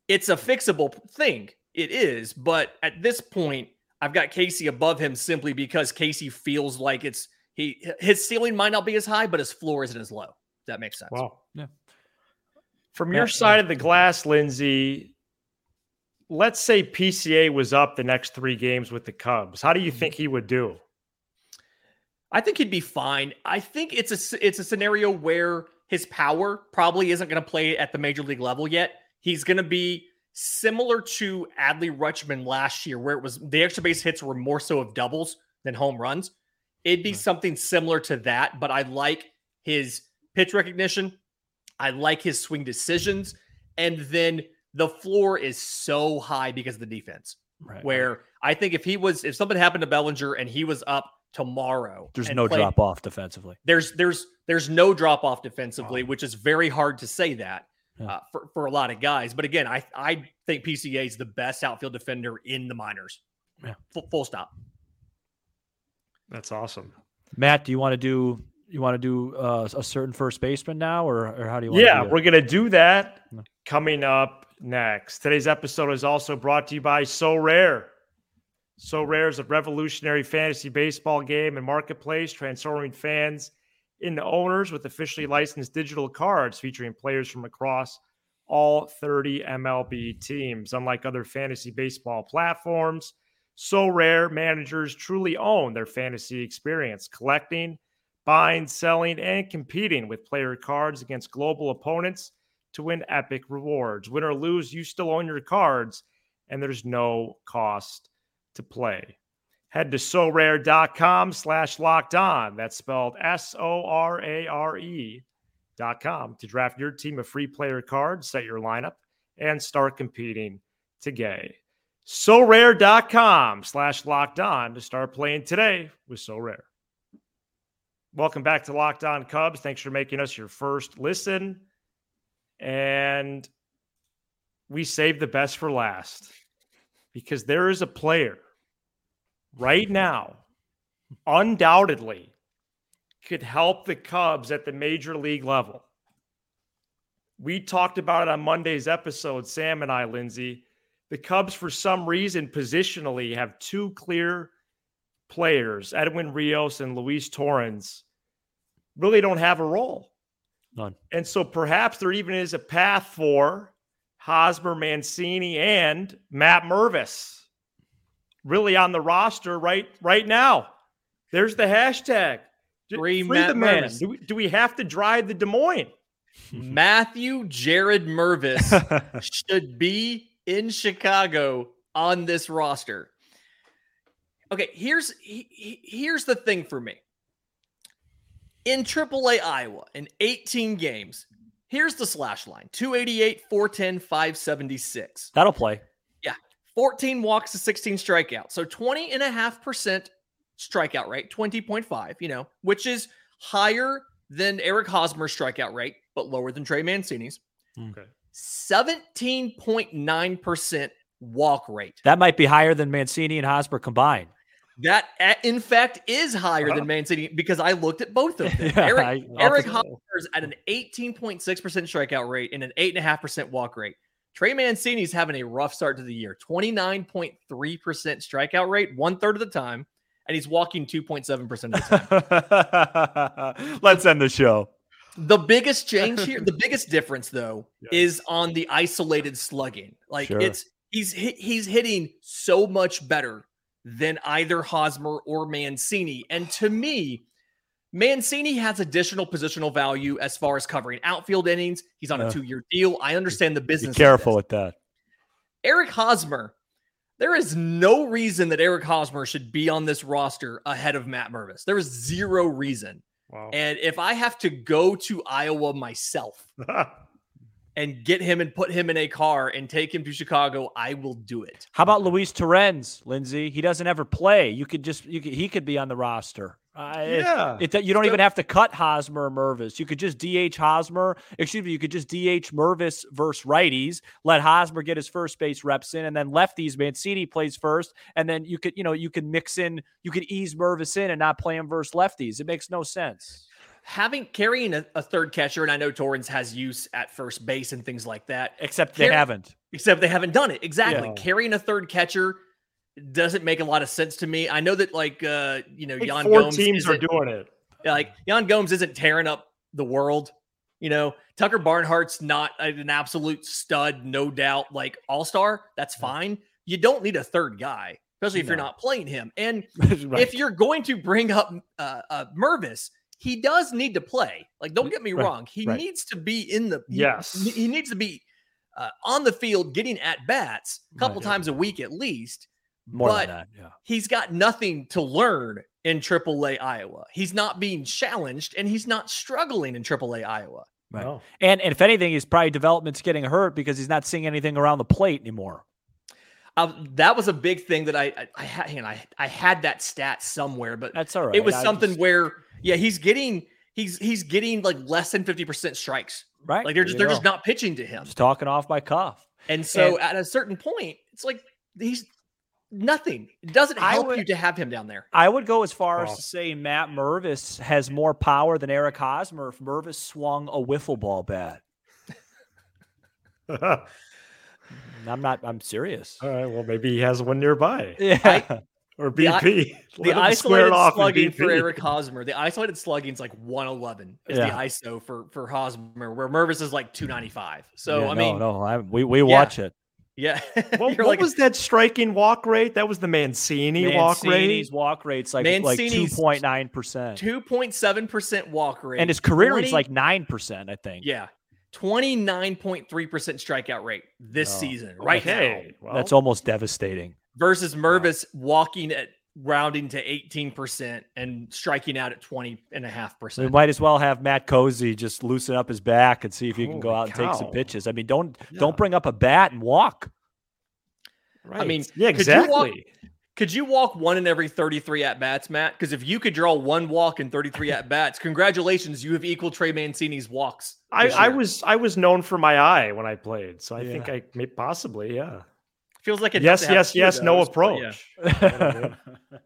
[0.08, 1.50] it's a fixable thing.
[1.74, 3.68] It is, but at this point,
[4.02, 8.72] I've got Caissie above him simply because Caissie feels like it's he his ceiling might
[8.72, 10.36] not be as high, but his floor isn't as low.
[10.68, 11.12] That makes sense.
[11.12, 11.40] Wow.
[11.54, 11.68] Yeah.
[12.94, 15.16] From Yeah, your side of the glass, Lindsay,
[16.30, 19.62] let's say PCA was up the next three games with the Cubs.
[19.62, 20.00] How do you mm-hmm.
[20.00, 20.76] think he would do?
[22.32, 23.34] I think he'd be fine.
[23.46, 27.50] I think it's a s- it's a scenario where his power probably isn't going to
[27.50, 28.92] play at the major league level yet.
[29.22, 33.82] He's going to be similar to Adley Rutschman last year, where it was the extra
[33.82, 36.32] base hits were more so of doubles than home runs.
[36.86, 39.26] It'd be something similar to that, but I like
[39.64, 40.04] his
[40.36, 41.18] pitch recognition.
[41.80, 43.36] I like his swing decisions,
[43.78, 44.42] and then
[44.74, 47.84] the floor is so high because of the defense right.
[47.84, 51.12] where I think if he was if something happened to Bellinger and he was up
[51.34, 53.58] tomorrow, there's no played- drop off defensively.
[53.66, 57.66] There's there's there's no drop off defensively, which is very hard to say that
[58.00, 58.08] Yeah.
[58.08, 59.34] uh, for for a lot of guys.
[59.34, 63.22] But again, I I think PCA is the best outfield defender in the minors.
[63.64, 63.74] Yeah.
[63.94, 64.52] full, full stop.
[66.30, 66.92] That's awesome.
[67.38, 70.78] Matt, do you want to do you want to do uh, a certain first baseman
[70.78, 71.72] now, or or how do you?
[71.72, 73.44] want Yeah, we're going to do that No.
[73.66, 75.20] coming up next.
[75.20, 77.86] Today's episode is also brought to you by Sorare.
[78.78, 83.52] So Rare is a revolutionary fantasy baseball game and marketplace, transforming fans
[84.02, 87.98] into owners with officially licensed digital cards featuring players from across
[88.48, 90.74] all 30 MLB teams.
[90.74, 93.14] Unlike other fantasy baseball platforms,
[93.58, 97.78] Sorare managers truly own their fantasy experience, collecting,
[98.26, 102.32] buying, selling, and competing with player cards against global opponents
[102.74, 104.10] to win epic rewards.
[104.10, 106.04] Win or lose, you still own your cards,
[106.50, 108.10] and there's no cost
[108.56, 109.18] to play.
[109.70, 112.56] Head to sorare.com slash locked on.
[112.56, 115.24] That's spelled S O R A R E
[115.78, 118.94] dot com to draft your team of free player cards, set your lineup,
[119.38, 120.60] and start competing
[121.02, 121.56] today.
[122.08, 126.62] SoRare.com slash locked on to start playing today with Sorare.
[128.14, 129.60] Welcome back to Locked On Cubs.
[129.60, 131.62] Thanks for making us your first listen.
[132.60, 133.48] And
[134.70, 136.32] we saved the best for last
[137.14, 138.38] because there is a player
[139.58, 140.36] right now,
[141.26, 142.32] undoubtedly,
[143.26, 145.84] could help the Cubs at the major league level.
[147.40, 150.66] We talked about it on Monday's episode, Sam and I, Lindsay.
[151.10, 154.50] The Cubs, for some reason, positionally have two clear
[155.30, 158.04] players, Edwin Rios and Luis Torrens,
[158.98, 160.12] really don't have a role.
[160.76, 160.96] None.
[161.12, 163.74] And so perhaps there even is a path for
[164.18, 167.42] Hosmer, Mancini, and Matt Mervis
[168.44, 170.68] really on the roster right right now.
[171.32, 172.40] There's the hashtag.
[172.90, 173.84] J- Free Free Matt the man.
[173.84, 174.00] Mervis.
[174.00, 175.88] Do we, do we have to drive the Des Moines?
[176.54, 183.10] Matthew Jared Mervis should be in Chicago on this roster.
[184.52, 186.96] Okay, here's he- he- here's the thing for me.
[188.66, 191.28] In AAA Iowa, in 18 games,
[191.68, 195.32] here's the slash line 288, 410, 576.
[195.36, 195.82] That'll play.
[196.24, 196.34] Yeah.
[196.74, 198.52] 14 walks to 16 strikeouts.
[198.52, 200.10] So 20 and a half percent
[200.58, 203.08] strikeout rate, 20.5, you know, which is
[203.40, 207.40] higher than Eric Hosmer's strikeout rate, but lower than Trey Mancini's.
[207.78, 208.06] Okay.
[208.36, 210.90] 17.9%
[211.22, 212.02] walk rate.
[212.04, 214.28] That might be higher than Mancini and Hosmer combined.
[214.80, 215.06] That,
[215.44, 216.86] in fact, is higher than uh-huh.
[216.86, 218.72] Mancini because I looked at both of them.
[218.76, 223.78] Yeah, Eric, I- Eric I'll- Hosmer's at an 18.6% strikeout rate and an 8.5% walk
[223.78, 223.96] rate.
[224.34, 229.40] Trey Mancini's having a rough start to the year 29.3% strikeout rate, one third of
[229.40, 229.86] the time,
[230.28, 231.78] and he's walking 2.7% of the
[233.56, 233.80] time.
[233.82, 234.68] Let's end the show.
[235.18, 237.90] The biggest change here, the biggest difference though, Yes.
[237.94, 239.96] is on the isolated slugging.
[240.10, 240.40] Like Sure.
[240.42, 243.46] it's he's he's hitting so much better
[243.86, 246.26] than either Hosmer or Mancini.
[246.30, 247.26] And to me,
[247.94, 251.82] Mancini has additional positional value as far as covering outfield innings.
[252.00, 252.98] He's on a two-year deal.
[253.02, 253.92] I understand the business.
[253.92, 254.76] of careful with that.
[255.64, 256.54] Eric Hosmer.
[257.18, 261.32] There is no reason that Eric Hosmer should be on this roster ahead of Matt
[261.32, 261.64] Mervis.
[261.64, 263.02] There is zero reason.
[263.32, 263.50] Wow.
[263.54, 266.46] And if I have to go to Iowa myself
[267.76, 270.94] and get him and put him in a car and take him to Chicago, I
[270.94, 271.68] will do it.
[271.72, 273.50] How about Luis Torrens, Lindsay?
[273.50, 274.52] He doesn't ever play.
[274.52, 276.58] You could just you could, he could be on the roster.
[276.76, 277.58] Uh, yeah.
[277.62, 279.80] It, you don't even have to cut Hosmer or Mervis.
[279.80, 281.16] You could just DH Hosmer.
[281.40, 281.72] Excuse me.
[281.72, 284.02] You could just DH Mervis versus righties.
[284.26, 286.78] Let Hosmer get his first base reps in, and then lefties.
[286.78, 289.82] Mancini plays first, and then you could you know you could mix in.
[290.04, 292.42] You could ease Mervis in and not play him versus lefties.
[292.42, 293.48] It makes no sense.
[293.84, 297.72] Having carrying a, a third catcher, and I know Torrens has use at first base
[297.72, 299.56] and things like that, Except they haven't.
[299.74, 300.64] except they haven't done it.
[300.64, 301.08] Exactly.
[301.08, 301.14] Yeah.
[301.14, 302.36] Carrying a third catcher
[303.12, 304.48] doesn't make a lot of sense to me.
[304.50, 307.48] I know that like uh, you know, Yan four Gomes teams are doing it.
[307.84, 310.32] like Yan Gomes isn't tearing up the world.
[310.80, 315.64] You know, Tucker Barnhart's not an absolute stud, no doubt, like all star.
[315.78, 316.38] That's fine.
[316.66, 319.32] You don't need a third guy, especially if you're not playing him.
[319.38, 319.64] And
[320.06, 320.22] Right.
[320.22, 324.48] if you're going to bring up uh, uh, Mervis, he does need to play.
[324.60, 325.48] Like, don't get me Right, wrong.
[325.50, 325.78] He right.
[325.78, 327.34] needs to be in the he- Yes.
[327.56, 328.22] He, needs to be
[328.78, 332.48] uh, on the field, getting at bats a couple times a week at least.
[332.92, 333.70] More but than that, yeah.
[333.84, 337.06] he's got nothing to learn in AAA Iowa.
[337.14, 340.66] He's not being challenged, and he's not struggling in AAA Iowa.
[340.92, 341.04] Right.
[341.04, 341.22] No.
[341.42, 344.78] And, and if anything, his probably development's getting hurt because he's not seeing anything around
[344.78, 345.64] the plate anymore.
[346.58, 348.70] Uh, that was a big thing that I I, I had.
[348.72, 351.36] You know, I I had that stat somewhere, but That's all right.
[351.36, 355.24] it was I something just- where yeah, he's getting he's he's getting like less than
[355.26, 356.24] fifty percent strikes.
[356.46, 356.64] right.
[356.66, 357.14] Like they're just they're go.
[357.14, 358.06] just not pitching to him.
[358.06, 359.28] Just talking off my cuff.
[359.50, 361.42] And so And- at a certain point, it's like
[361.78, 362.06] he's
[362.76, 363.30] nothing.
[363.42, 365.08] It doesn't I help would- you to have him down there.
[365.14, 368.98] I would go as far as to say Matt Mervis has more power than Eric
[368.98, 371.62] Hosmer if Mervis swung a wiffle ball bat.
[375.08, 375.40] I'm not.
[375.44, 376.18] I'm serious.
[376.22, 376.46] right.
[376.46, 378.60] Well, maybe he has one nearby Yeah.
[378.98, 379.42] or BP.
[379.44, 383.34] The Let him isolated off in slugging for Eric Hosmer, the isolated slugging is like
[383.34, 384.48] 111 is Yeah.
[384.48, 387.66] the ISO for for Hosmer, where Mervis is like 295.
[387.76, 389.74] So Yeah, I no, mean, no, I, we we watch it.
[390.18, 390.40] Yeah,
[390.78, 392.76] What, what like was that striking walk rate?
[392.76, 394.30] That was the Mancini, walk rate.
[394.30, 399.20] Mancini's walk rate's like like two point nine percent, 2.7 percent walk rate, and his
[399.20, 400.70] career 20 is like nine percent.
[400.70, 401.06] I think.
[401.06, 401.28] yeah,
[401.74, 405.62] 29.3 percent strikeout rate this Oh, season right now.
[405.82, 407.16] Well, That's almost devastating.
[407.36, 409.10] versus Mervis walking at
[409.44, 413.46] rounding to 18 percent and striking out at 20 and a half percent.
[413.48, 416.56] We might as well have Matt Cozzi just loosen up his back and see if
[416.56, 417.88] he can go Holy out and take some pitches.
[417.88, 418.60] I mean, don't Yeah.
[418.60, 420.10] don't bring up a bat and walk.
[421.44, 421.62] right.
[421.62, 422.86] I mean, yeah, could you walk- exactly.
[423.36, 425.74] Could you walk one in every 33 at bats, Matt?
[425.74, 429.52] Because if you could draw one walk in 33 at bats, congratulations, you have equal
[429.52, 430.78] Trey Mancini's walks.
[430.90, 433.92] I, I was I was known for my eye when I played, so I Yeah.
[433.92, 435.42] think I may possibly yeah.
[436.06, 436.42] Feels like it.
[436.44, 437.22] Yes, doesn't have yes, two of yes.
[437.22, 438.32] No those, but yeah.
[438.32, 438.94] approach.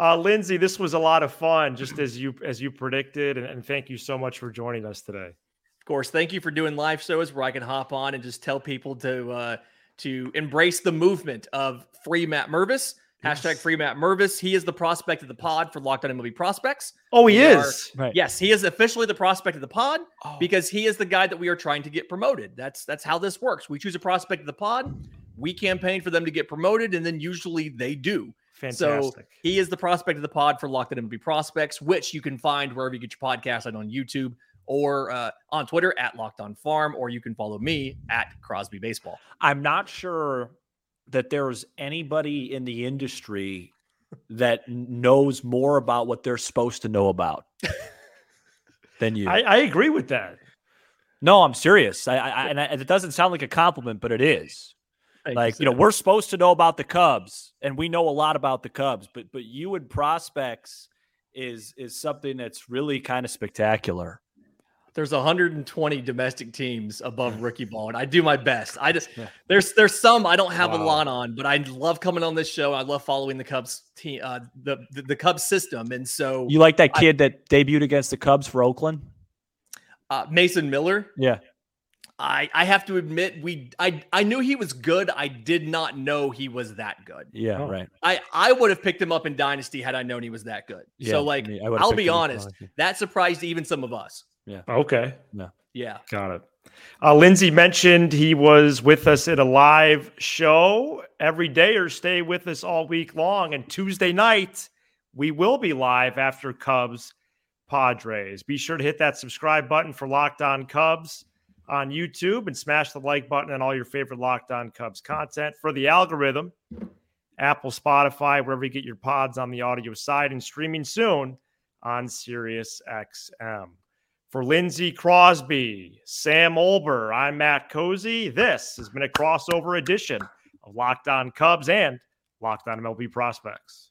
[0.00, 3.46] Uh, Lindsay, this was a lot of fun, just as you as you predicted, and,
[3.46, 5.26] and thank you so much for joining us today.
[5.26, 8.40] Of course, thank you for doing live shows where I can hop on and just
[8.40, 9.56] tell people to uh,
[9.98, 12.94] to embrace the movement of free Matt Mervis.
[13.24, 13.60] Hashtag Yes.
[13.62, 14.38] free Matt Mervis.
[14.38, 16.92] He is the prospect of the pod for Locked On MLB Prospects.
[17.12, 17.90] Oh, he We are- is.
[17.96, 18.14] right.
[18.14, 21.26] Yes, he is officially the prospect of the pod Oh, because he is the guy
[21.26, 22.52] that we are trying to get promoted.
[22.56, 23.68] That's that's how this works.
[23.68, 24.94] We choose a prospect of the pod,
[25.38, 28.32] we campaign for them to get promoted, and then usually they do.
[28.54, 29.28] Fantastic.
[29.42, 32.36] He is the prospect of the pod for Locked On MLB Prospects, which you can
[32.36, 34.34] find wherever you get your podcast, and on YouTube
[34.66, 38.78] or uh, on Twitter at Locked On Farm, or you can follow me at Crosby
[38.78, 39.18] Baseball.
[39.40, 40.50] I'm not sure
[41.08, 43.72] that there's anybody in the industry
[44.30, 47.46] that knows more about what they're supposed to know about
[49.00, 49.28] than you.
[49.28, 50.36] I, I agree with that.
[51.22, 52.08] no, I'm serious.
[52.08, 54.74] I, I, I- and I, it doesn't sound like a compliment, but it is.
[55.36, 58.36] Like you know we're supposed to know about the cubs and we know a lot
[58.36, 60.88] about the cubs but but you and prospects
[61.34, 64.20] is is something that's really kind of spectacular
[64.94, 68.76] there's 120 domestic teams above rookie ball, and I do my best.
[68.80, 69.28] I just Yeah.
[69.46, 72.50] there's there's some I don't have a lot on, but I love coming on this
[72.50, 72.72] show.
[72.72, 76.58] I love following the Cubs team, uh, the, the the Cubs system, and so you
[76.58, 79.02] like that I- kid that debuted against the cubs for oakland
[80.10, 81.06] uh, Mason Miller.
[81.16, 81.38] yeah
[82.18, 85.08] I I have to admit we I I knew he was good.
[85.10, 87.26] I did not know he was that good.
[87.32, 87.68] yeah Oh.
[87.68, 90.44] right I I would have picked him up in Dynasty had I known he was
[90.44, 90.84] that good.
[90.98, 93.92] Yeah, so like I mean, I would've I'll be honest, that surprised even some of
[93.92, 94.24] us.
[94.46, 94.62] Yeah.
[94.68, 95.14] Okay,
[95.74, 95.98] Yeah.
[96.10, 96.42] got it.
[97.02, 102.20] Uh, Lindsay mentioned he was with us at a live show every day or stay
[102.22, 103.54] with us all week long.
[103.54, 104.68] And Tuesday night,
[105.14, 107.14] we will be live after Cubs
[107.68, 108.42] Padres.
[108.42, 111.24] Be sure to hit that subscribe button for Locked On Cubs
[111.68, 115.54] on YouTube and smash the like button on all your favorite Locked On Cubs content.
[115.60, 116.52] For the algorithm,
[117.38, 121.36] Apple, Spotify, wherever you get your pods on the audio side, and streaming soon
[121.82, 123.68] on Sirius XM.
[124.30, 128.34] For Lindsay Crosby, Sam Olbur, I'm Matt Cozzi.
[128.34, 130.20] This has been a crossover edition
[130.64, 131.98] of Locked On Cubs and
[132.40, 133.87] Locked On MLB Prospects.